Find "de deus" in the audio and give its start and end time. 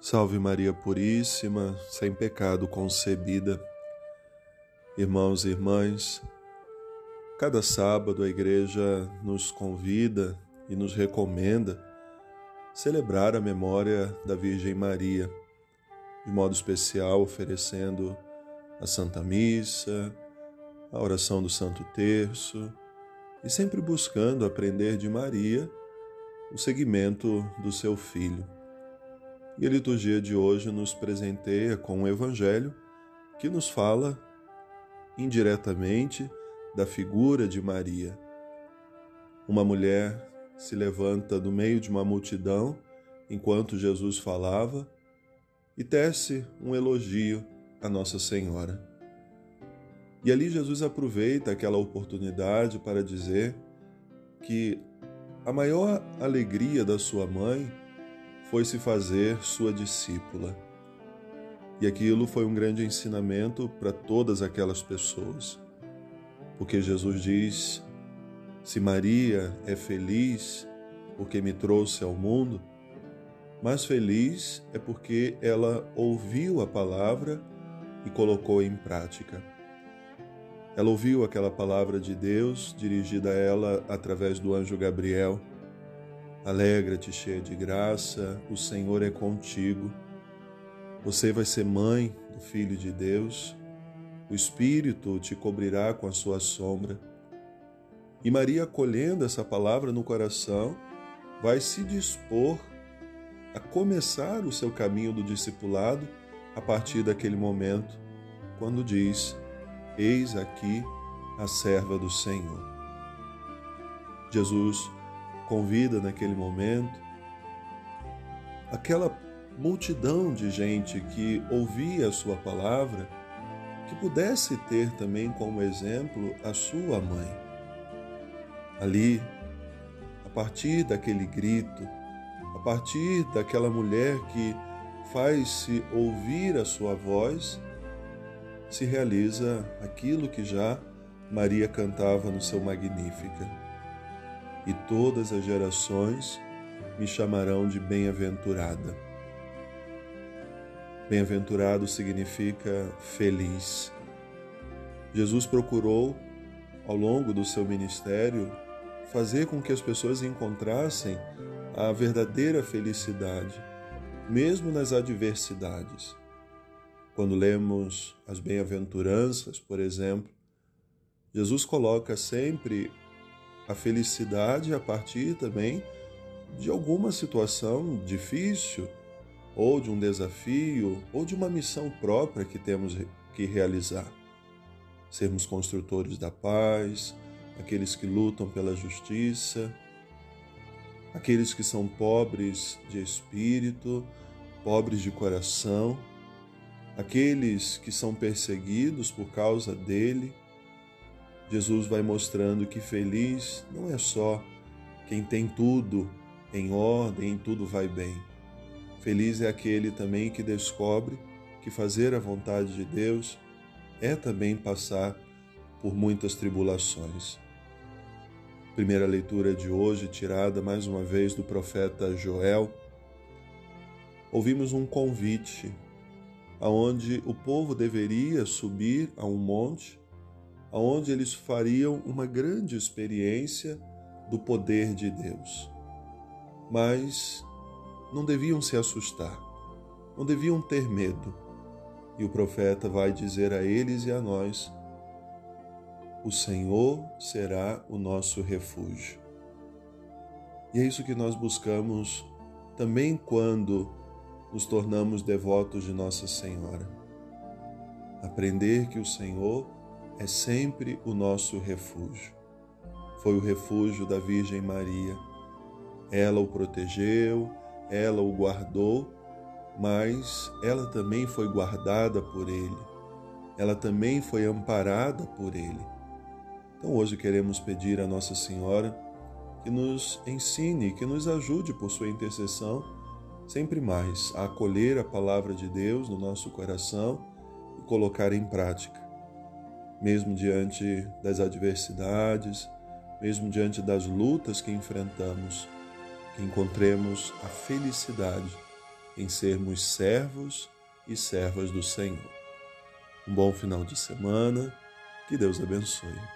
81.98-82.74, 92.76-93.56, 212.74-213.38, 234.94-235.70, 285.54-286.08